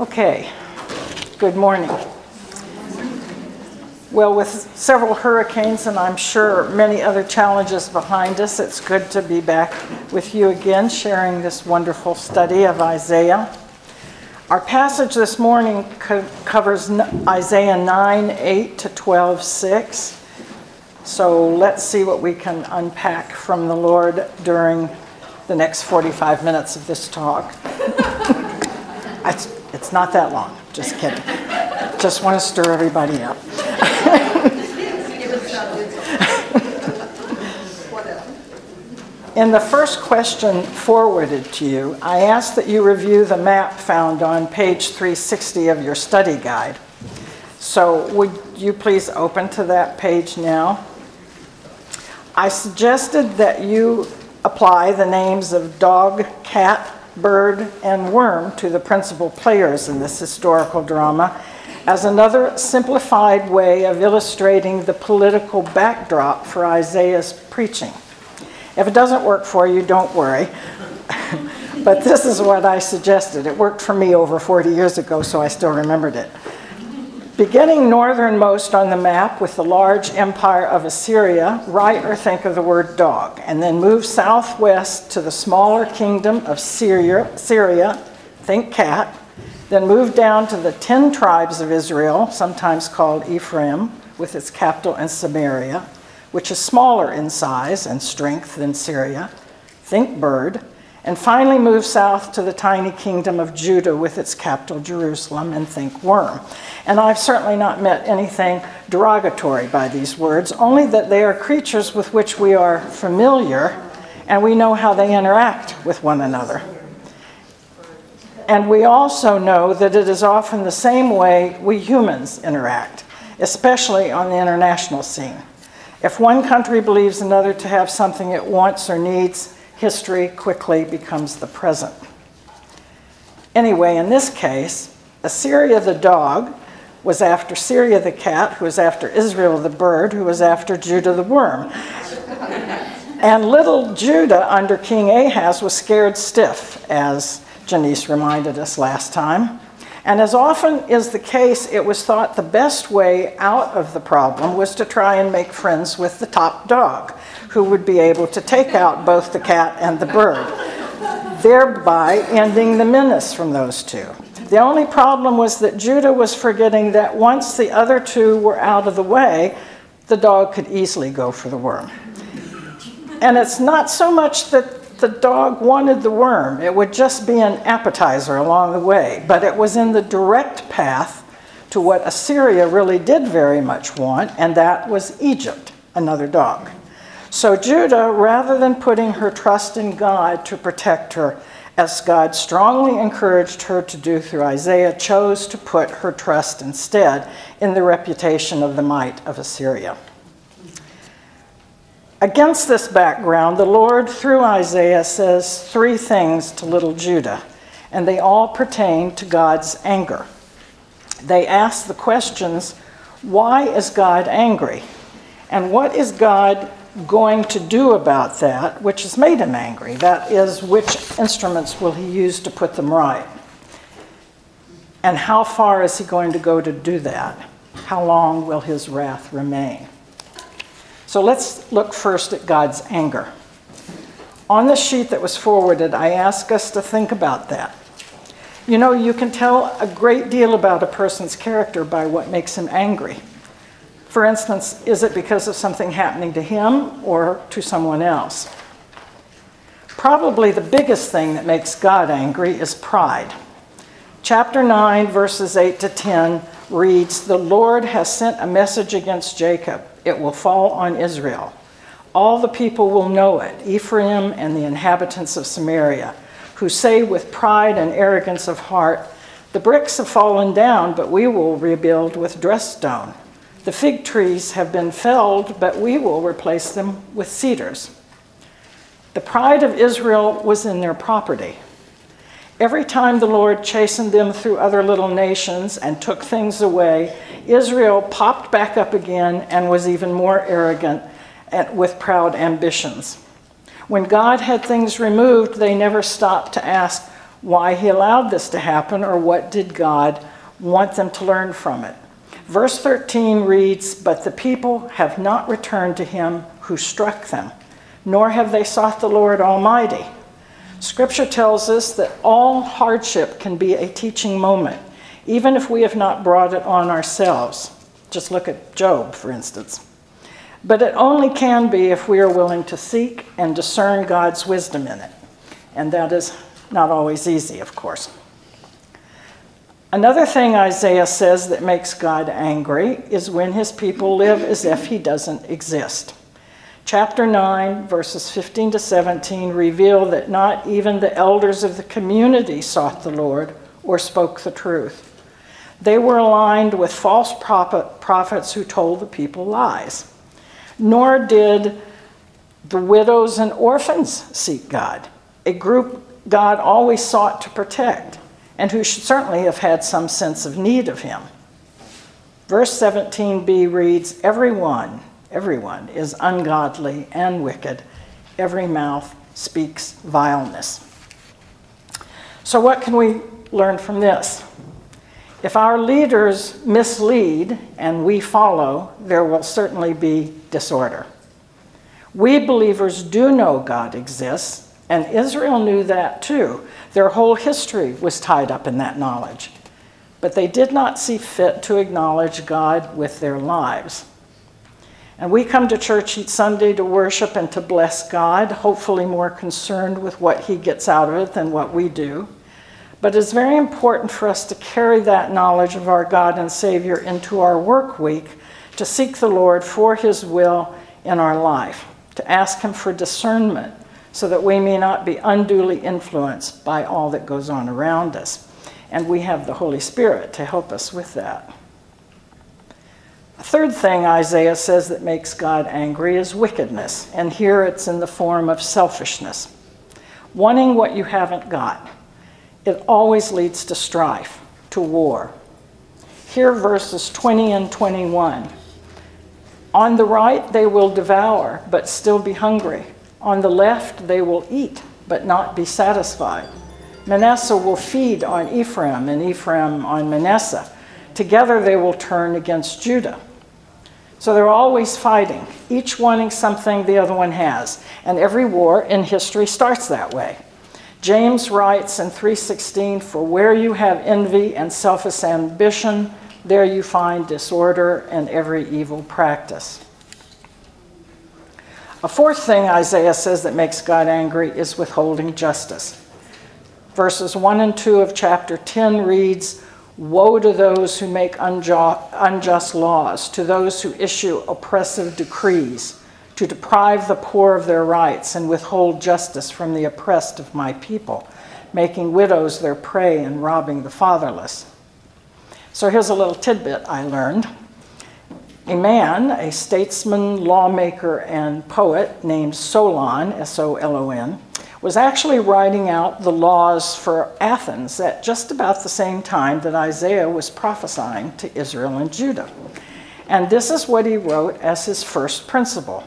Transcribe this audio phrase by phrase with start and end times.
[0.00, 0.50] Okay,
[1.36, 1.90] good morning.
[4.10, 9.20] Well, with several hurricanes and I'm sure many other challenges behind us, it's good to
[9.20, 9.70] be back
[10.10, 13.54] with you again sharing this wonderful study of Isaiah.
[14.48, 16.90] Our passage this morning co- covers
[17.28, 20.24] Isaiah 9 8 to 12 6.
[21.04, 24.88] So let's see what we can unpack from the Lord during
[25.48, 27.54] the next 45 minutes of this talk.
[29.72, 31.22] it's, not that long, just kidding.
[31.98, 33.36] Just want to stir everybody up.
[39.34, 44.22] In the first question forwarded to you, I asked that you review the map found
[44.22, 46.76] on page 360 of your study guide.
[47.58, 50.84] So, would you please open to that page now?
[52.34, 54.06] I suggested that you
[54.44, 60.18] apply the names of dog, cat, bird, and worm to the principal players in this
[60.18, 61.40] historical drama
[61.86, 67.92] as another simplified way of illustrating the political backdrop for Isaiah's preaching.
[68.76, 70.48] If it doesn't work for you, don't worry.
[71.84, 73.46] but this is what I suggested.
[73.46, 76.30] It worked for me over 40 years ago, so I still remembered it.
[77.36, 82.54] Beginning northernmost on the map with the large empire of Assyria, write or think of
[82.54, 87.94] the word dog, and then move southwest to the smaller kingdom of Syria, Syria
[88.42, 89.16] think cat,
[89.70, 94.96] then move down to the 10 tribes of Israel, sometimes called Ephraim, with its capital
[94.96, 95.86] in Samaria
[96.32, 99.30] which is smaller in size and strength than Syria,
[99.84, 100.64] think bird,
[101.04, 105.66] and finally move south to the tiny kingdom of Judah with its capital Jerusalem and
[105.66, 106.40] think worm.
[106.86, 111.94] And I've certainly not met anything derogatory by these words, only that they are creatures
[111.94, 113.90] with which we are familiar
[114.28, 116.62] and we know how they interact with one another.
[118.48, 123.04] And we also know that it is often the same way we humans interact,
[123.40, 125.36] especially on the international scene.
[126.02, 131.34] If one country believes another to have something it wants or needs, history quickly becomes
[131.34, 131.92] the present.
[133.52, 136.54] Anyway, in this case, Assyria the dog
[137.02, 141.12] was after Syria the cat, who was after Israel the bird, who was after Judah
[141.14, 141.68] the worm.
[143.20, 149.58] and little Judah under King Ahaz was scared stiff, as Janice reminded us last time.
[150.04, 154.00] And as often is the case, it was thought the best way out of the
[154.00, 157.12] problem was to try and make friends with the top dog,
[157.50, 160.44] who would be able to take out both the cat and the bird,
[161.40, 164.06] thereby ending the menace from those two.
[164.48, 168.88] The only problem was that Judah was forgetting that once the other two were out
[168.88, 169.56] of the way,
[170.08, 171.90] the dog could easily go for the worm.
[173.22, 176.62] And it's not so much that the dog wanted the worm.
[176.62, 180.70] It would just be an appetizer along the way, but it was in the direct
[180.70, 181.18] path
[181.70, 186.70] to what Assyria really did very much want, and that was Egypt, another dog.
[187.30, 191.40] So Judah, rather than putting her trust in God to protect her,
[191.76, 197.28] as God strongly encouraged her to do through Isaiah, chose to put her trust instead
[197.60, 199.96] in the reputation of the might of Assyria.
[202.22, 207.42] Against this background, the Lord, through Isaiah, says three things to little Judah,
[207.90, 210.24] and they all pertain to God's anger.
[211.20, 212.78] They ask the questions
[213.22, 214.84] why is God angry?
[215.50, 216.70] And what is God
[217.08, 219.96] going to do about that which has made him angry?
[219.96, 223.26] That is, which instruments will he use to put them right?
[225.02, 227.36] And how far is he going to go to do that?
[227.74, 229.88] How long will his wrath remain?
[231.12, 233.30] So let's look first at God's anger.
[234.48, 237.76] On the sheet that was forwarded, I ask us to think about that.
[238.66, 242.56] You know, you can tell a great deal about a person's character by what makes
[242.56, 243.18] him angry.
[244.06, 248.48] For instance, is it because of something happening to him or to someone else?
[249.88, 253.34] Probably the biggest thing that makes God angry is pride.
[254.22, 259.86] Chapter 9, verses 8 to 10 reads The Lord has sent a message against Jacob
[260.04, 261.52] it will fall on Israel.
[262.14, 266.14] All the people will know it, Ephraim and the inhabitants of Samaria,
[266.56, 269.00] who say with pride and arrogance of heart,
[269.52, 273.14] The bricks have fallen down, but we will rebuild with dressed stone.
[273.64, 277.94] The fig trees have been felled, but we will replace them with cedars.
[279.14, 281.56] The pride of Israel was in their property.
[282.62, 287.12] Every time the Lord chastened them through other little nations and took things away,
[287.44, 291.02] Israel popped back up again and was even more arrogant
[291.48, 293.16] and with proud ambitions.
[293.88, 297.02] When God had things removed, they never stopped to ask,
[297.40, 300.24] why he allowed this to happen or what did God
[300.60, 301.96] want them to learn from it.
[302.46, 307.50] Verse 13 reads, But the people have not returned to him who struck them,
[308.04, 310.06] nor have they sought the Lord Almighty.
[310.82, 314.82] Scripture tells us that all hardship can be a teaching moment,
[315.26, 317.70] even if we have not brought it on ourselves.
[318.10, 319.86] Just look at Job, for instance.
[320.64, 324.88] But it only can be if we are willing to seek and discern God's wisdom
[324.88, 325.12] in it.
[325.76, 326.36] And that is
[326.72, 328.10] not always easy, of course.
[329.92, 334.86] Another thing Isaiah says that makes God angry is when his people live as if
[334.86, 336.16] he doesn't exist.
[336.84, 342.60] Chapter 9, verses 15 to 17 reveal that not even the elders of the community
[342.60, 345.08] sought the Lord or spoke the truth.
[345.80, 350.12] They were aligned with false prophet, prophets who told the people lies.
[350.78, 351.80] Nor did
[352.68, 355.08] the widows and orphans seek God,
[355.44, 358.18] a group God always sought to protect
[358.58, 361.20] and who should certainly have had some sense of need of him.
[362.48, 365.00] Verse 17b reads Everyone,
[365.32, 367.82] everyone is ungodly and wicked,
[368.38, 370.88] every mouth speaks vileness.
[372.44, 373.20] So, what can we
[373.50, 374.44] learn from this?
[375.42, 381.06] If our leaders mislead and we follow, there will certainly be disorder.
[382.14, 386.66] We believers do know God exists, and Israel knew that too.
[386.92, 389.50] Their whole history was tied up in that knowledge.
[390.20, 394.04] But they did not see fit to acknowledge God with their lives.
[395.22, 399.30] And we come to church each Sunday to worship and to bless God, hopefully more
[399.30, 402.26] concerned with what He gets out of it than what we do.
[403.00, 406.96] But it's very important for us to carry that knowledge of our God and Savior
[406.96, 408.30] into our work week,
[408.74, 410.74] to seek the Lord for His will
[411.04, 411.84] in our life,
[412.16, 413.72] to ask Him for discernment
[414.10, 418.48] so that we may not be unduly influenced by all that goes on around us.
[418.90, 421.54] And we have the Holy Spirit to help us with that.
[423.42, 428.06] Third thing Isaiah says that makes God angry is wickedness, and here it's in the
[428.06, 429.52] form of selfishness.
[430.32, 431.90] Wanting what you haven't got.
[432.64, 434.40] It always leads to strife,
[434.70, 435.32] to war.
[436.28, 438.48] Here, verses 20 and 21.
[439.74, 442.84] On the right, they will devour, but still be hungry.
[443.20, 446.48] On the left, they will eat, but not be satisfied.
[447.06, 450.70] Manasseh will feed on Ephraim, and Ephraim on Manasseh.
[451.14, 453.20] Together, they will turn against Judah.
[454.22, 457.80] So they're always fighting, each wanting something the other one has.
[458.04, 460.36] And every war in history starts that way.
[461.00, 466.14] James writes in 3:16, "For where you have envy and selfish ambition,
[466.44, 469.80] there you find disorder and every evil practice."
[472.04, 475.96] A fourth thing Isaiah says that makes God angry is withholding justice.
[476.94, 479.56] Verses 1 and 2 of chapter 10 reads
[479.98, 486.00] Woe to those who make unjust laws, to those who issue oppressive decrees,
[486.36, 490.72] to deprive the poor of their rights and withhold justice from the oppressed of my
[490.74, 491.28] people,
[491.74, 494.66] making widows their prey and robbing the fatherless.
[495.74, 497.46] So here's a little tidbit I learned.
[498.66, 504.40] A man, a statesman, lawmaker, and poet named Solon, S O L O N,
[504.82, 509.76] was actually writing out the laws for Athens at just about the same time that
[509.76, 512.50] Isaiah was prophesying to Israel and Judah.
[513.28, 516.06] And this is what he wrote as his first principle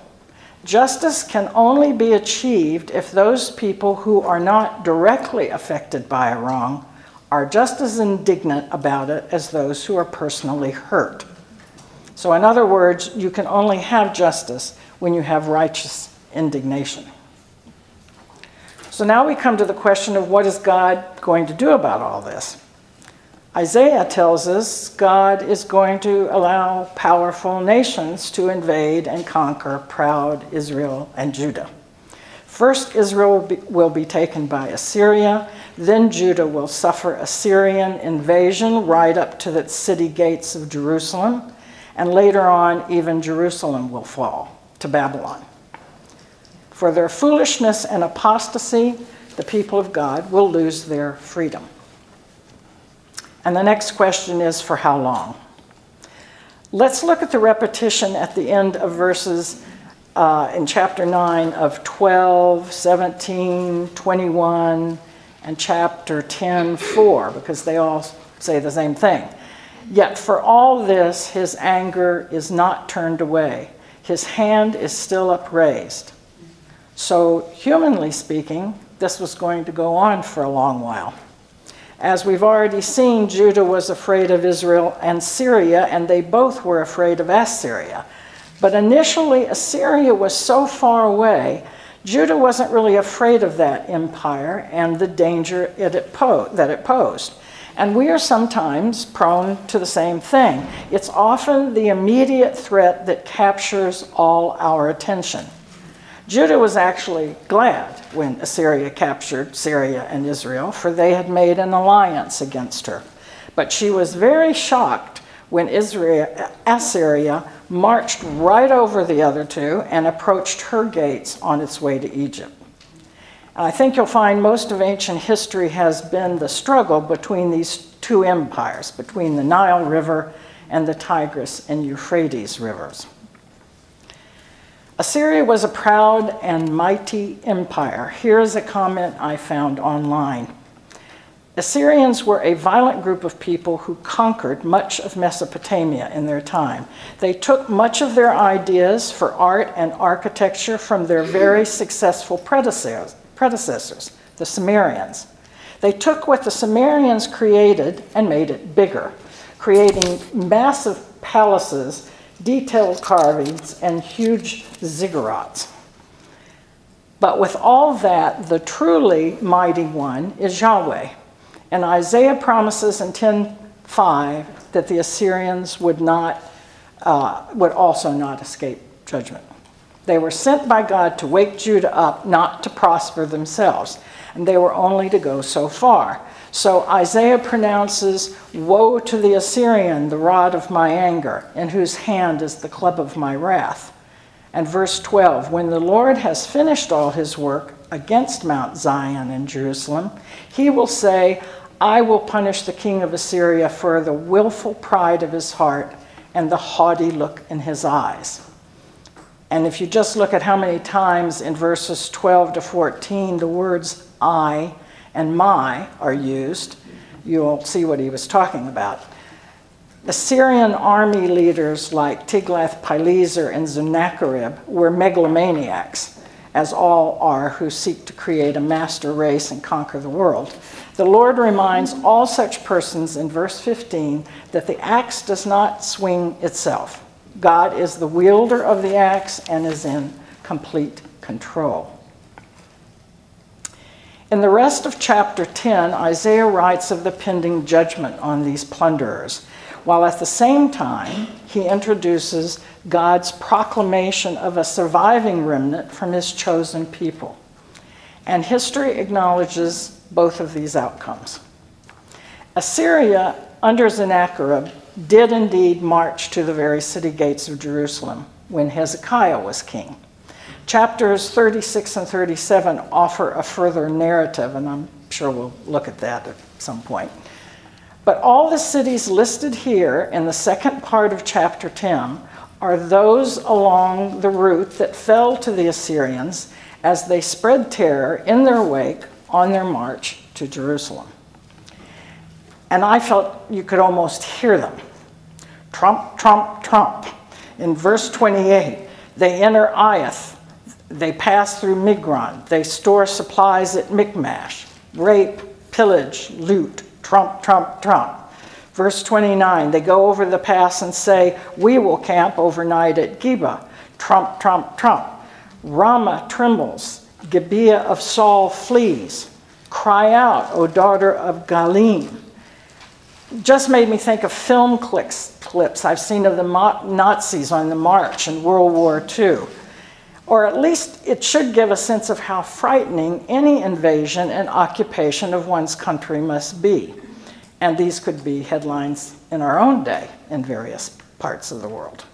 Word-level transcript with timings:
Justice 0.65 1.21
can 1.21 1.51
only 1.53 1.93
be 1.93 2.13
achieved 2.13 2.89
if 2.89 3.11
those 3.11 3.51
people 3.51 3.95
who 3.95 4.21
are 4.21 4.39
not 4.39 4.83
directly 4.83 5.49
affected 5.49 6.09
by 6.09 6.29
a 6.29 6.39
wrong 6.39 6.85
are 7.31 7.45
just 7.45 7.81
as 7.81 7.99
indignant 7.99 8.67
about 8.71 9.11
it 9.11 9.23
as 9.31 9.51
those 9.51 9.85
who 9.85 9.95
are 9.95 10.05
personally 10.05 10.71
hurt. 10.71 11.23
So, 12.15 12.33
in 12.33 12.43
other 12.43 12.65
words, 12.65 13.11
you 13.15 13.29
can 13.29 13.45
only 13.45 13.77
have 13.77 14.13
justice 14.15 14.77
when 14.99 15.13
you 15.13 15.21
have 15.21 15.47
righteous 15.47 16.13
indignation. 16.33 17.05
So 18.95 19.03
now 19.03 19.27
we 19.27 19.35
come 19.35 19.57
to 19.57 19.65
the 19.65 19.73
question 19.73 20.15
of 20.15 20.29
what 20.29 20.45
is 20.45 20.57
God 20.57 21.03
going 21.19 21.47
to 21.47 21.53
do 21.53 21.71
about 21.71 21.99
all 21.99 22.21
this? 22.21 22.63
Isaiah 23.53 24.05
tells 24.05 24.47
us 24.47 24.87
God 24.87 25.41
is 25.41 25.65
going 25.65 25.99
to 25.99 26.33
allow 26.33 26.85
powerful 26.95 27.59
nations 27.59 28.31
to 28.31 28.47
invade 28.47 29.09
and 29.09 29.27
conquer 29.27 29.79
proud 29.89 30.45
Israel 30.53 31.11
and 31.17 31.35
Judah. 31.35 31.69
First, 32.45 32.95
Israel 32.95 33.39
will 33.39 33.47
be, 33.47 33.55
will 33.55 33.89
be, 33.89 34.05
taken 34.05 34.47
by 34.47 34.69
Assyria, 34.69 35.49
then, 35.77 36.09
Judah 36.09 36.47
will 36.47 36.69
suffer 36.69 37.15
Assyrian 37.15 37.99
invasion 37.99 38.87
right 38.87 39.17
up 39.17 39.37
to 39.39 39.51
the 39.51 39.67
city 39.67 40.07
gates 40.07 40.55
of 40.55 40.69
Jerusalem 40.69 41.51
and 41.97 42.13
later 42.13 42.47
on, 42.47 42.89
even 42.89 43.21
Jerusalem 43.21 43.91
will 43.91 44.05
fall 44.05 44.57
to 44.79 44.87
Babylon. 44.87 45.45
For 46.75 46.91
their 46.91 47.07
foolishness 47.07 47.85
and 47.85 48.03
apostasy, 48.03 48.95
the 49.37 49.45
people 49.45 49.79
of 49.79 49.93
God 49.93 50.29
will 50.29 50.51
lose 50.51 50.83
their 50.83 51.13
freedom. 51.13 51.65
And 53.45 53.55
the 53.55 53.63
next 53.63 53.91
question 53.91 54.41
is 54.41 54.59
for 54.59 54.75
how 54.75 54.99
long? 54.99 55.39
Let's 56.73 57.01
look 57.01 57.23
at 57.23 57.31
the 57.31 57.39
repetition 57.39 58.17
at 58.17 58.35
the 58.35 58.51
end 58.51 58.75
of 58.75 58.91
verses 58.91 59.63
uh, 60.17 60.51
in 60.53 60.65
chapter 60.65 61.05
9 61.05 61.53
of 61.53 61.81
12, 61.85 62.73
17, 62.73 63.87
21, 63.95 64.99
and 65.43 65.57
chapter 65.57 66.21
10, 66.23 66.75
4, 66.75 67.31
because 67.31 67.63
they 67.63 67.77
all 67.77 68.03
say 68.39 68.59
the 68.59 68.69
same 68.69 68.95
thing. 68.95 69.25
Yet 69.89 70.17
for 70.17 70.41
all 70.41 70.85
this, 70.85 71.29
his 71.29 71.55
anger 71.55 72.27
is 72.33 72.51
not 72.51 72.89
turned 72.89 73.21
away. 73.21 73.69
His 74.03 74.25
hand 74.25 74.75
is 74.75 74.91
still 74.91 75.29
upraised. 75.29 76.11
So, 76.95 77.49
humanly 77.53 78.11
speaking, 78.11 78.77
this 78.99 79.19
was 79.19 79.35
going 79.35 79.65
to 79.65 79.71
go 79.71 79.95
on 79.95 80.23
for 80.23 80.43
a 80.43 80.49
long 80.49 80.79
while. 80.79 81.13
As 81.99 82.25
we've 82.25 82.43
already 82.43 82.81
seen, 82.81 83.27
Judah 83.27 83.63
was 83.63 83.89
afraid 83.89 84.31
of 84.31 84.45
Israel 84.45 84.97
and 85.01 85.21
Syria, 85.21 85.85
and 85.85 86.07
they 86.07 86.21
both 86.21 86.63
were 86.63 86.81
afraid 86.81 87.19
of 87.19 87.29
Assyria. 87.29 88.05
But 88.61 88.73
initially, 88.73 89.45
Assyria 89.45 90.13
was 90.13 90.35
so 90.35 90.65
far 90.65 91.05
away, 91.05 91.65
Judah 92.05 92.37
wasn't 92.37 92.71
really 92.71 92.95
afraid 92.95 93.43
of 93.43 93.57
that 93.57 93.89
empire 93.89 94.69
and 94.71 94.97
the 94.97 95.07
danger 95.07 95.73
it 95.77 96.13
po- 96.13 96.49
that 96.53 96.69
it 96.69 96.85
posed. 96.85 97.33
And 97.77 97.95
we 97.95 98.09
are 98.09 98.19
sometimes 98.19 99.03
prone 99.03 99.57
to 99.67 99.79
the 99.79 99.85
same 99.85 100.21
thing. 100.21 100.65
It's 100.91 101.09
often 101.09 101.73
the 101.73 101.89
immediate 101.89 102.57
threat 102.57 103.05
that 103.07 103.25
captures 103.25 104.09
all 104.13 104.51
our 104.59 104.89
attention. 104.89 105.45
Judah 106.27 106.57
was 106.57 106.75
actually 106.75 107.35
glad 107.47 107.99
when 108.13 108.35
Assyria 108.41 108.89
captured 108.89 109.55
Syria 109.55 110.03
and 110.09 110.25
Israel, 110.25 110.71
for 110.71 110.91
they 110.91 111.13
had 111.13 111.29
made 111.29 111.59
an 111.59 111.71
alliance 111.71 112.41
against 112.41 112.87
her. 112.87 113.03
But 113.53 113.71
she 113.71 113.91
was 113.91 114.15
very 114.15 114.53
shocked 114.53 115.19
when 115.49 115.69
Israel, 115.69 116.27
Assyria 116.65 117.47
marched 117.69 118.23
right 118.23 118.71
over 118.71 119.05
the 119.05 119.21
other 119.21 119.45
two 119.45 119.81
and 119.89 120.07
approached 120.07 120.61
her 120.61 120.83
gates 120.85 121.39
on 121.41 121.61
its 121.61 121.79
way 121.79 121.99
to 121.99 122.11
Egypt. 122.11 122.53
I 123.55 123.69
think 123.69 123.95
you'll 123.95 124.07
find 124.07 124.41
most 124.41 124.71
of 124.71 124.81
ancient 124.81 125.19
history 125.19 125.69
has 125.69 126.01
been 126.01 126.39
the 126.39 126.49
struggle 126.49 126.99
between 126.99 127.51
these 127.51 127.93
two 128.01 128.23
empires, 128.23 128.91
between 128.91 129.35
the 129.35 129.43
Nile 129.43 129.85
River 129.85 130.33
and 130.69 130.87
the 130.87 130.95
Tigris 130.95 131.69
and 131.69 131.85
Euphrates 131.85 132.59
rivers. 132.59 133.05
Assyria 134.97 135.43
was 135.43 135.65
a 135.65 135.67
proud 135.67 136.29
and 136.41 136.73
mighty 136.73 137.37
empire. 137.43 138.13
Here 138.21 138.39
is 138.39 138.55
a 138.55 138.61
comment 138.61 139.13
I 139.19 139.35
found 139.35 139.77
online. 139.77 140.47
Assyrians 141.57 142.23
were 142.23 142.41
a 142.41 142.53
violent 142.53 143.03
group 143.03 143.25
of 143.25 143.37
people 143.37 143.77
who 143.77 143.95
conquered 143.95 144.63
much 144.63 145.01
of 145.01 145.17
Mesopotamia 145.17 146.09
in 146.13 146.25
their 146.25 146.39
time. 146.39 146.85
They 147.19 147.33
took 147.33 147.67
much 147.67 148.01
of 148.01 148.15
their 148.15 148.33
ideas 148.33 149.11
for 149.11 149.33
art 149.33 149.73
and 149.75 149.91
architecture 149.93 150.77
from 150.77 151.07
their 151.07 151.23
very 151.23 151.65
successful 151.65 152.37
predecessors, 152.37 153.15
the 154.37 154.45
Sumerians. 154.45 155.27
They 155.81 155.91
took 155.91 156.25
what 156.25 156.43
the 156.43 156.51
Sumerians 156.51 157.27
created 157.27 158.01
and 158.15 158.29
made 158.29 158.49
it 158.49 158.75
bigger, 158.75 159.11
creating 159.59 160.21
massive 160.33 161.21
palaces, 161.21 162.09
detailed 162.45 163.01
carvings, 163.01 163.81
and 163.81 164.01
huge 164.01 164.63
ziggurats. 164.79 165.67
But 167.19 167.39
with 167.39 167.55
all 167.55 167.95
that, 167.95 168.47
the 168.47 168.59
truly 168.59 169.37
mighty 169.41 169.83
one 169.85 170.33
is 170.39 170.61
Yahweh. 170.61 171.09
And 171.71 171.83
Isaiah 171.83 172.35
promises 172.35 173.01
in 173.01 173.13
10:5 173.13 174.45
that 174.71 174.87
the 174.87 174.99
Assyrians 174.99 175.81
would 175.81 175.99
not 175.99 176.41
uh, 177.01 177.45
would 177.55 177.71
also 177.71 178.11
not 178.11 178.41
escape 178.41 178.79
judgment. 179.05 179.43
They 180.05 180.19
were 180.19 180.31
sent 180.31 180.69
by 180.69 180.83
God 180.83 181.17
to 181.19 181.27
wake 181.27 181.57
Judah 181.57 181.95
up, 181.95 182.25
not 182.25 182.61
to 182.63 182.69
prosper 182.69 183.25
themselves, 183.25 183.97
and 184.35 184.47
they 184.47 184.57
were 184.57 184.73
only 184.73 185.09
to 185.09 185.17
go 185.17 185.41
so 185.41 185.67
far. 185.67 186.21
So 186.51 186.87
Isaiah 186.87 187.39
pronounces, 187.39 188.37
Woe 188.53 188.99
to 188.99 189.17
the 189.17 189.33
Assyrian, 189.33 190.09
the 190.09 190.17
rod 190.17 190.53
of 190.53 190.69
my 190.69 190.89
anger, 190.89 191.49
in 191.55 191.69
whose 191.69 191.95
hand 191.95 192.41
is 192.41 192.57
the 192.57 192.69
club 192.69 192.99
of 192.99 193.17
my 193.17 193.35
wrath. 193.35 193.91
And 194.53 194.67
verse 194.67 194.99
12 194.99 195.51
When 195.51 195.69
the 195.69 195.79
Lord 195.79 196.17
has 196.17 196.45
finished 196.45 196.91
all 196.91 197.11
his 197.11 197.37
work 197.37 197.73
against 197.91 198.45
Mount 198.45 198.77
Zion 198.77 199.31
and 199.31 199.47
Jerusalem, 199.47 200.11
he 200.53 200.69
will 200.69 200.87
say, 200.87 201.41
I 201.81 202.01
will 202.01 202.19
punish 202.19 202.61
the 202.61 202.73
king 202.73 203.03
of 203.03 203.13
Assyria 203.13 203.67
for 203.69 204.01
the 204.01 204.13
willful 204.13 204.75
pride 204.75 205.23
of 205.23 205.31
his 205.31 205.51
heart 205.51 205.93
and 206.33 206.49
the 206.49 206.57
haughty 206.57 207.11
look 207.11 207.41
in 207.49 207.59
his 207.59 207.83
eyes. 207.83 208.49
And 209.49 209.67
if 209.67 209.79
you 209.79 209.87
just 209.87 210.15
look 210.15 210.33
at 210.33 210.41
how 210.41 210.57
many 210.57 210.79
times 210.79 211.41
in 211.41 211.55
verses 211.55 212.09
12 212.09 212.53
to 212.53 212.61
14 212.61 213.37
the 213.37 213.47
words 213.47 214.07
I 214.19 214.73
and 215.13 215.37
my 215.37 215.87
are 215.99 216.13
used, 216.13 216.77
you'll 217.23 217.63
see 217.63 217.85
what 217.85 217.99
he 217.99 218.09
was 218.09 218.27
talking 218.27 218.67
about. 218.67 219.05
The 220.03 220.09
Assyrian 220.09 220.73
army 220.73 221.27
leaders 221.27 221.93
like 221.93 222.27
Tiglath-Pileser 222.27 223.49
and 223.49 223.67
Sennacherib 223.67 224.55
were 224.67 224.91
megalomaniacs, 224.91 226.19
as 226.53 226.73
all 226.73 227.17
are 227.19 227.49
who 227.49 227.69
seek 227.69 228.05
to 228.05 228.13
create 228.13 228.55
a 228.55 228.61
master 228.61 229.13
race 229.13 229.51
and 229.51 229.63
conquer 229.63 229.99
the 229.99 230.09
world. 230.09 230.55
The 230.95 231.05
Lord 231.05 231.37
reminds 231.37 231.93
all 232.03 232.25
such 232.25 232.63
persons 232.63 233.17
in 233.17 233.29
verse 233.29 233.59
15 233.59 234.25
that 234.51 234.65
the 234.65 234.79
axe 234.79 235.21
does 235.21 235.45
not 235.45 235.83
swing 235.83 236.35
itself. 236.41 237.04
God 237.39 237.77
is 237.77 237.97
the 237.97 238.07
wielder 238.07 238.63
of 238.63 238.81
the 238.81 238.95
axe 238.95 239.39
and 239.49 239.65
is 239.65 239.85
in 239.85 240.13
complete 240.43 241.01
control. 241.21 241.91
In 244.31 244.41
the 244.41 244.49
rest 244.49 244.85
of 244.85 244.99
chapter 244.99 245.45
10, 245.45 245.93
Isaiah 245.93 246.47
writes 246.47 246.91
of 246.91 247.03
the 247.03 247.11
pending 247.11 247.65
judgment 247.65 248.19
on 248.19 248.43
these 248.43 248.63
plunderers, 248.63 249.45
while 249.83 250.03
at 250.03 250.19
the 250.19 250.25
same 250.25 250.71
time, 250.71 251.27
he 251.45 251.67
introduces 251.67 252.59
God's 252.89 253.31
proclamation 253.31 254.35
of 254.37 254.57
a 254.57 254.63
surviving 254.63 255.45
remnant 255.45 255.91
from 255.91 256.11
his 256.11 256.31
chosen 256.31 256.87
people. 256.87 257.37
And 258.25 258.43
history 258.43 258.97
acknowledges 258.97 259.89
both 260.11 260.39
of 260.39 260.53
these 260.53 260.75
outcomes. 260.75 261.39
Assyria, 262.55 263.35
under 263.61 263.89
Sennacherib, 263.89 264.69
did 265.07 265.31
indeed 265.31 265.81
march 265.81 266.29
to 266.31 266.43
the 266.43 266.53
very 266.53 266.81
city 266.81 267.11
gates 267.11 267.47
of 267.47 267.59
Jerusalem 267.59 268.25
when 268.49 268.69
Hezekiah 268.69 269.39
was 269.39 269.61
king. 269.61 269.95
Chapters 270.65 271.29
36 271.29 271.97
and 271.97 272.07
37 272.07 272.79
offer 272.91 273.31
a 273.31 273.43
further 273.43 273.89
narrative, 273.89 274.55
and 274.55 274.67
I'm 274.67 274.87
sure 275.09 275.29
we'll 275.29 275.53
look 275.65 275.87
at 275.87 275.97
that 275.99 276.27
at 276.27 276.35
some 276.57 276.81
point. 276.81 277.11
But 278.03 278.17
all 278.17 278.49
the 278.49 278.57
cities 278.57 279.07
listed 279.07 279.53
here 279.53 280.09
in 280.11 280.25
the 280.25 280.33
second 280.33 280.81
part 280.81 281.11
of 281.11 281.25
chapter 281.25 281.69
10 281.69 282.19
are 282.61 282.77
those 282.77 283.37
along 283.37 284.21
the 284.21 284.29
route 284.29 284.71
that 284.77 284.95
fell 284.95 285.35
to 285.37 285.51
the 285.51 285.67
Assyrians 285.67 286.53
as 286.83 287.07
they 287.07 287.21
spread 287.21 287.71
terror 287.71 288.17
in 288.27 288.43
their 288.43 288.61
wake 288.61 289.03
on 289.29 289.51
their 289.51 289.63
march 289.63 290.19
to 290.35 290.47
Jerusalem. 290.47 291.07
And 292.69 292.83
I 292.83 292.99
felt 292.99 293.35
you 293.49 293.63
could 293.63 293.79
almost 293.79 294.23
hear 294.23 294.57
them. 294.57 294.75
Trump, 295.71 296.17
trump, 296.17 296.63
trump. 296.63 297.05
In 297.59 297.75
verse 297.75 298.09
28, 298.09 298.87
they 299.17 299.41
enter 299.43 299.67
Aiath. 299.75 300.37
They 300.89 301.11
pass 301.11 301.59
through 301.59 301.75
Migron. 301.75 302.47
They 302.47 302.63
store 302.63 303.05
supplies 303.05 303.75
at 303.75 303.91
Michmash. 303.91 304.67
Rape, 304.93 305.39
pillage, 305.71 306.31
loot. 306.31 306.83
Trump, 307.01 307.43
trump, 307.43 307.81
trump. 307.81 308.19
Verse 308.73 309.03
29, 309.03 309.71
they 309.71 309.79
go 309.79 310.07
over 310.07 310.25
the 310.25 310.37
pass 310.37 310.81
and 310.81 310.93
say, 310.93 311.39
We 311.57 311.77
will 311.77 311.97
camp 311.97 312.37
overnight 312.37 312.97
at 312.97 313.19
Geba. 313.19 313.65
Trump, 313.97 314.39
trump, 314.39 314.77
trump. 314.77 315.07
Ramah 315.63 316.27
trembles. 316.29 317.07
Gibeah 317.29 317.79
of 317.79 318.01
Saul 318.01 318.49
flees. 318.49 319.29
Cry 319.69 320.13
out, 320.13 320.49
O 320.51 320.67
daughter 320.67 321.13
of 321.13 321.47
Gallim. 321.47 322.21
Just 323.41 323.69
made 323.69 323.89
me 323.89 323.97
think 323.97 324.23
of 324.23 324.31
film 324.31 324.77
clips, 324.77 325.37
clips 325.41 325.83
I've 325.83 325.99
seen 325.99 326.25
of 326.25 326.37
the 326.37 326.43
Nazis 326.43 327.51
on 327.51 327.69
the 327.69 327.75
march 327.75 328.27
in 328.27 328.43
World 328.43 328.73
War 328.73 329.05
II. 329.17 329.39
Or 330.27 330.45
at 330.45 330.59
least 330.59 331.07
it 331.07 331.23
should 331.23 331.53
give 331.53 331.71
a 331.71 331.77
sense 331.77 332.09
of 332.09 332.19
how 332.19 332.41
frightening 332.41 333.25
any 333.27 333.61
invasion 333.61 334.29
and 334.29 334.47
occupation 334.47 335.33
of 335.33 335.47
one's 335.47 335.75
country 335.75 336.19
must 336.19 336.61
be. 336.61 336.93
And 337.61 337.77
these 337.77 337.99
could 337.99 338.23
be 338.23 338.41
headlines 338.41 339.15
in 339.31 339.41
our 339.41 339.59
own 339.59 339.83
day 339.83 340.07
in 340.29 340.43
various 340.43 340.97
parts 341.19 341.51
of 341.51 341.61
the 341.61 341.69
world. 341.69 342.05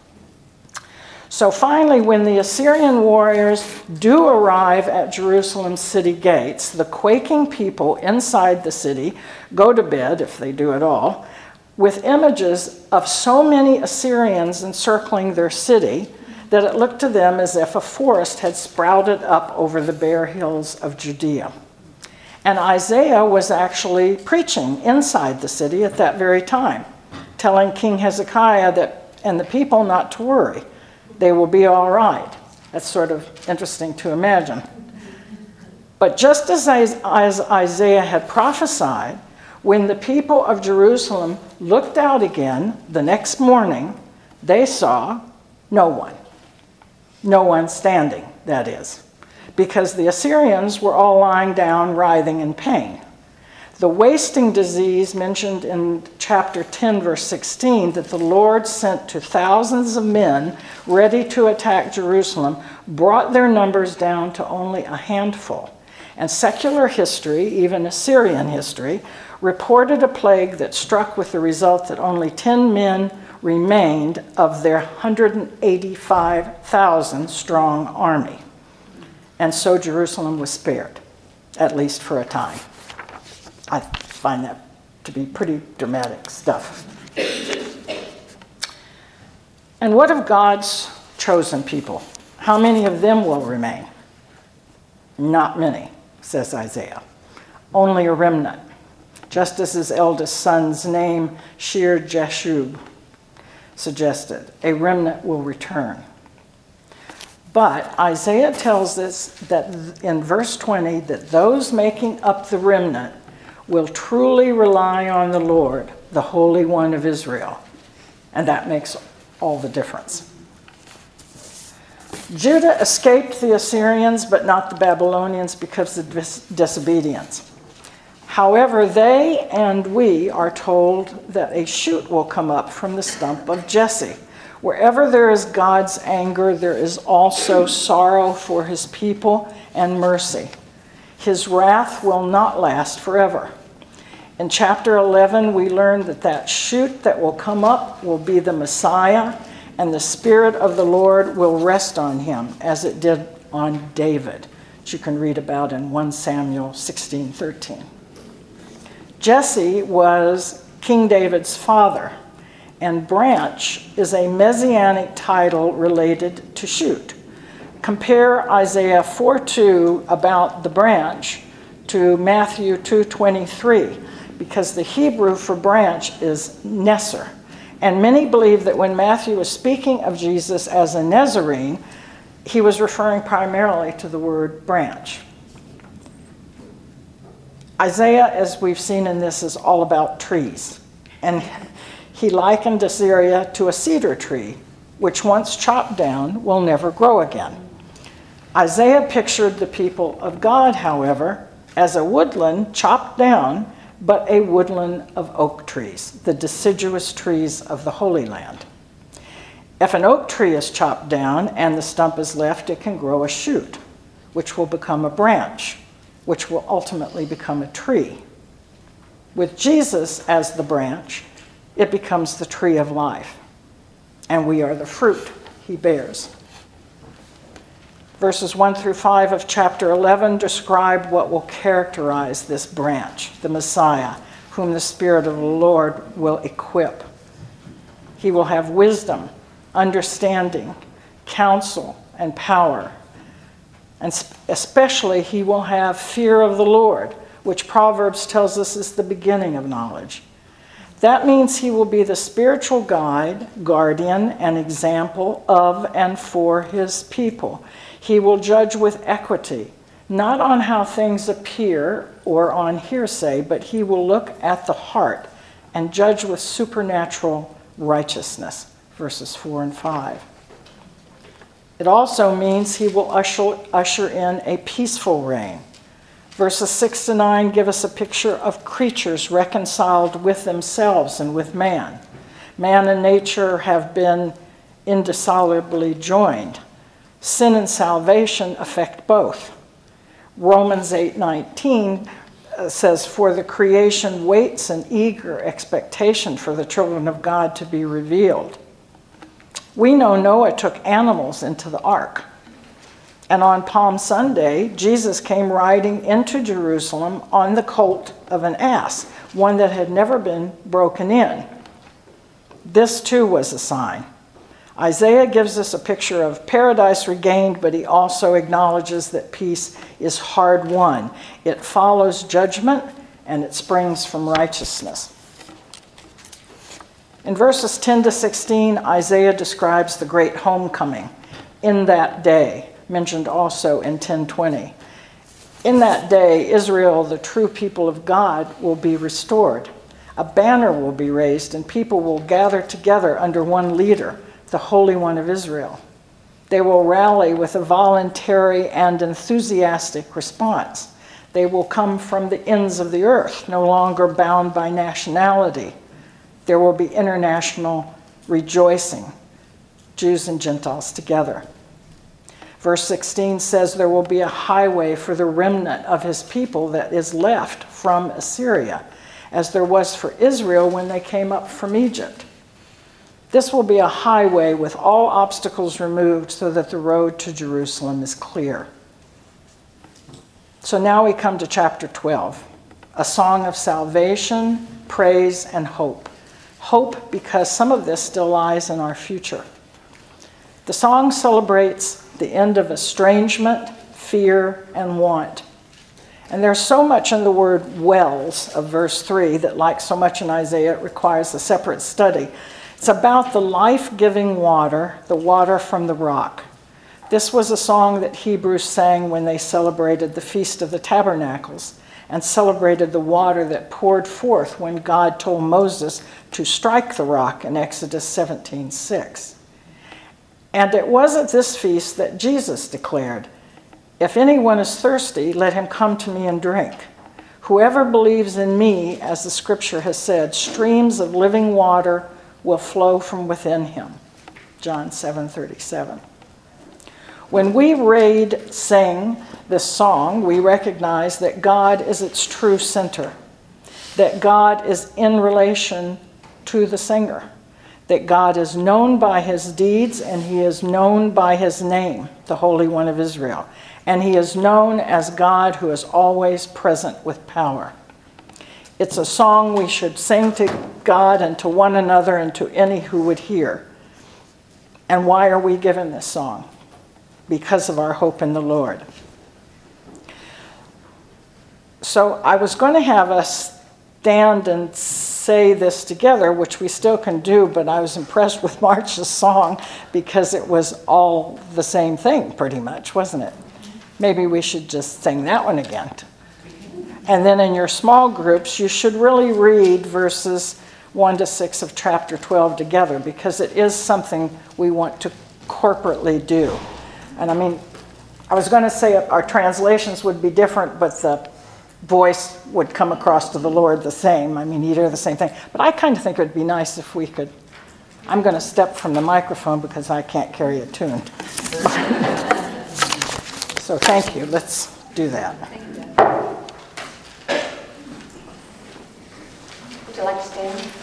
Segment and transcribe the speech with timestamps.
[1.32, 7.96] So finally, when the Assyrian warriors do arrive at Jerusalem's city gates, the quaking people
[7.96, 9.14] inside the city
[9.56, 11.26] go to bed, if they do at all,
[11.78, 16.10] with images of so many Assyrians encircling their city
[16.50, 20.26] that it looked to them as if a forest had sprouted up over the bare
[20.26, 21.54] hills of Judea.
[22.44, 26.84] And Isaiah was actually preaching inside the city at that very time,
[27.38, 30.64] telling King Hezekiah that, and the people not to worry
[31.22, 32.36] they will be all right.
[32.72, 34.64] That's sort of interesting to imagine.
[36.00, 39.20] But just as, Isaiah had prophesied,
[39.62, 43.96] When the people of Jerusalem looked out again the next morning,
[44.42, 45.22] they saw
[45.70, 46.16] no one.
[47.22, 49.04] No one standing, that is,
[49.56, 53.00] because the Assyrians were all lying down, writhing in pain.
[53.82, 59.98] The wasting disease mentioned in chapter 10, verse 16, that the Lord sent to thousands
[59.98, 62.58] of men ready to attack Jerusalem,
[62.88, 65.76] brought their numbers down to only a handful.
[66.16, 69.02] And secular history, even Assyrian history,
[69.42, 73.12] reported a plague that struck with the result that only 10 men
[73.42, 78.42] remained of their 185,000 strong army.
[79.40, 81.00] And so Jerusalem was spared,
[81.58, 82.60] at least for a time.
[83.72, 84.68] I find that
[85.06, 86.86] to be pretty dramatic stuff.
[89.80, 92.04] And what of God's chosen people?
[92.38, 93.88] How many of them will remain?
[95.18, 95.90] Not many,
[96.22, 97.02] says Isaiah.
[97.74, 98.62] Only a remnant.
[99.30, 102.78] Just as his eldest son's name, Shear Jashub,
[103.76, 106.04] suggested, a remnant will return.
[107.54, 113.16] But Isaiah tells us that in verse 20 that those making up the remnant
[113.72, 117.64] will truly rely on the Lord, the Holy One of Israel.
[118.34, 118.98] And that makes
[119.40, 120.30] all the difference.
[122.36, 127.50] Judah escaped the Assyrians, but not the Babylonians because of dis- disobedience.
[128.26, 133.50] However, they and we are told that a shoot will come up from the stump
[133.50, 134.16] of Jesse.
[134.62, 140.50] Wherever there is God's anger, there is also sorrow for his people and mercy.
[141.18, 143.52] His wrath will not last forever.
[144.42, 148.52] In chapter 11, we learn that that shoot that will come up will be the
[148.52, 149.38] Messiah,
[149.78, 154.48] and the Spirit of the Lord will rest on him, as it did on David,
[154.80, 157.84] which you can read about in 1 Samuel 16 13.
[159.20, 162.12] Jesse was King David's father,
[162.82, 167.14] and branch is a messianic title related to shoot.
[167.84, 171.44] Compare Isaiah 4:2 about the branch
[171.86, 174.00] to Matthew 2:23
[174.42, 177.30] because the Hebrew for branch is Neser.
[177.80, 181.78] And many believe that when Matthew was speaking of Jesus as a Nazarene,
[182.44, 185.20] he was referring primarily to the word branch.
[187.80, 190.80] Isaiah, as we've seen in this, is all about trees.
[191.22, 191.44] And
[192.14, 194.58] he likened Assyria to a cedar tree,
[194.98, 197.70] which once chopped down will never grow again.
[198.58, 203.72] Isaiah pictured the people of God, however, as a woodland chopped down
[204.02, 208.66] but a woodland of oak trees, the deciduous trees of the Holy Land.
[209.80, 213.24] If an oak tree is chopped down and the stump is left, it can grow
[213.24, 213.78] a shoot,
[214.34, 215.78] which will become a branch,
[216.26, 218.18] which will ultimately become a tree.
[219.36, 221.24] With Jesus as the branch,
[221.76, 223.38] it becomes the tree of life,
[224.30, 225.32] and we are the fruit
[225.66, 226.36] he bears.
[228.22, 234.14] Verses 1 through 5 of chapter 11 describe what will characterize this branch, the Messiah,
[234.52, 237.04] whom the Spirit of the Lord will equip.
[238.18, 239.28] He will have wisdom,
[239.74, 240.76] understanding,
[241.26, 242.92] counsel, and power.
[244.00, 244.14] And
[244.48, 249.56] especially, he will have fear of the Lord, which Proverbs tells us is the beginning
[249.56, 250.22] of knowledge.
[251.02, 257.04] That means he will be the spiritual guide, guardian, and example of and for his
[257.04, 257.66] people.
[258.00, 259.72] He will judge with equity,
[260.08, 265.28] not on how things appear or on hearsay, but he will look at the heart
[265.74, 268.72] and judge with supernatural righteousness.
[268.96, 270.24] Verses 4 and 5.
[271.80, 275.62] It also means he will usher, usher in a peaceful reign.
[276.42, 281.54] Verses 6 to 9 give us a picture of creatures reconciled with themselves and with
[281.54, 282.00] man.
[282.58, 284.34] Man and nature have been
[284.88, 286.60] indissolubly joined
[287.20, 289.56] sin and salvation affect both.
[290.36, 292.08] Romans 8:19
[292.58, 297.68] uh, says for the creation waits in eager expectation for the children of God to
[297.68, 298.58] be revealed.
[299.76, 302.24] We know Noah took animals into the ark.
[303.32, 309.06] And on Palm Sunday, Jesus came riding into Jerusalem on the colt of an ass,
[309.32, 311.48] one that had never been broken in.
[312.66, 314.04] This too was a sign.
[314.78, 320.20] Isaiah gives us a picture of paradise regained, but he also acknowledges that peace is
[320.20, 321.10] hard won.
[321.46, 322.84] It follows judgment
[323.26, 325.16] and it springs from righteousness.
[327.24, 331.08] In verses 10 to 16, Isaiah describes the great homecoming
[331.64, 334.74] in that day, mentioned also in 1020.
[335.64, 339.70] In that day, Israel, the true people of God, will be restored.
[340.18, 344.96] A banner will be raised, and people will gather together under one leader, the Holy
[344.96, 345.80] One of Israel.
[346.50, 350.94] They will rally with a voluntary and enthusiastic response.
[351.32, 355.74] They will come from the ends of the earth, no longer bound by nationality.
[356.46, 357.96] There will be international
[358.28, 359.06] rejoicing,
[359.96, 361.46] Jews and Gentiles together.
[362.62, 366.94] Verse 16 says there will be a highway for the remnant of his people that
[366.94, 368.86] is left from Assyria,
[369.32, 372.24] as there was for Israel when they came up from Egypt.
[373.32, 378.04] This will be a highway with all obstacles removed so that the road to Jerusalem
[378.04, 378.68] is clear.
[380.60, 382.48] So now we come to chapter 12
[382.96, 386.10] a song of salvation, praise, and hope.
[386.60, 389.44] Hope because some of this still lies in our future.
[390.66, 395.44] The song celebrates the end of estrangement, fear, and want.
[396.30, 400.22] And there's so much in the word wells of verse 3 that, like so much
[400.22, 402.30] in Isaiah, it requires a separate study.
[402.78, 406.44] It's about the life giving water, the water from the rock.
[407.10, 411.80] This was a song that Hebrews sang when they celebrated the Feast of the Tabernacles
[412.08, 417.44] and celebrated the water that poured forth when God told Moses to strike the rock
[417.44, 419.36] in Exodus 17:6.
[420.54, 423.28] And it was at this feast that Jesus declared,
[424.00, 426.76] If anyone is thirsty, let him come to me and drink.
[427.42, 432.08] Whoever believes in me, as the scripture has said, streams of living water
[432.44, 433.94] will flow from within him.
[434.60, 436.00] John 7:37.
[437.30, 443.14] When we read, sing this song, we recognize that God is its true center,
[443.96, 445.98] that God is in relation
[446.46, 447.32] to the singer,
[447.92, 452.38] that God is known by his deeds and he is known by his name, the
[452.38, 453.48] Holy One of Israel,
[453.86, 457.74] and he is known as God who is always present with power.
[458.80, 462.80] It's a song we should sing to God and to one another and to any
[462.80, 463.68] who would hear.
[464.90, 466.48] And why are we given this song?
[467.32, 468.82] because of our hope in the Lord.
[471.82, 473.58] So I was going to have us
[474.02, 474.76] stand and
[475.22, 479.62] say this together, which we still can do, but I was impressed with March's song
[479.92, 483.34] because it was all the same thing, pretty much, wasn't it?
[484.00, 485.94] Maybe we should just sing that one again.
[487.08, 490.60] And then in your small groups, you should really read verses
[490.94, 495.12] 1 to 6 of chapter 12 together because it is something we want to
[495.48, 496.58] corporately do.
[497.18, 497.60] And I mean,
[498.30, 501.30] I was going to say our translations would be different, but the
[501.84, 504.38] voice would come across to the Lord the same.
[504.38, 505.32] I mean, either the same thing.
[505.52, 507.30] But I kind of think it would be nice if we could.
[508.08, 511.06] I'm going to step from the microphone because I can't carry a tune.
[513.60, 514.26] so thank you.
[514.26, 515.36] Let's do that.
[519.88, 520.81] Would you like to stand?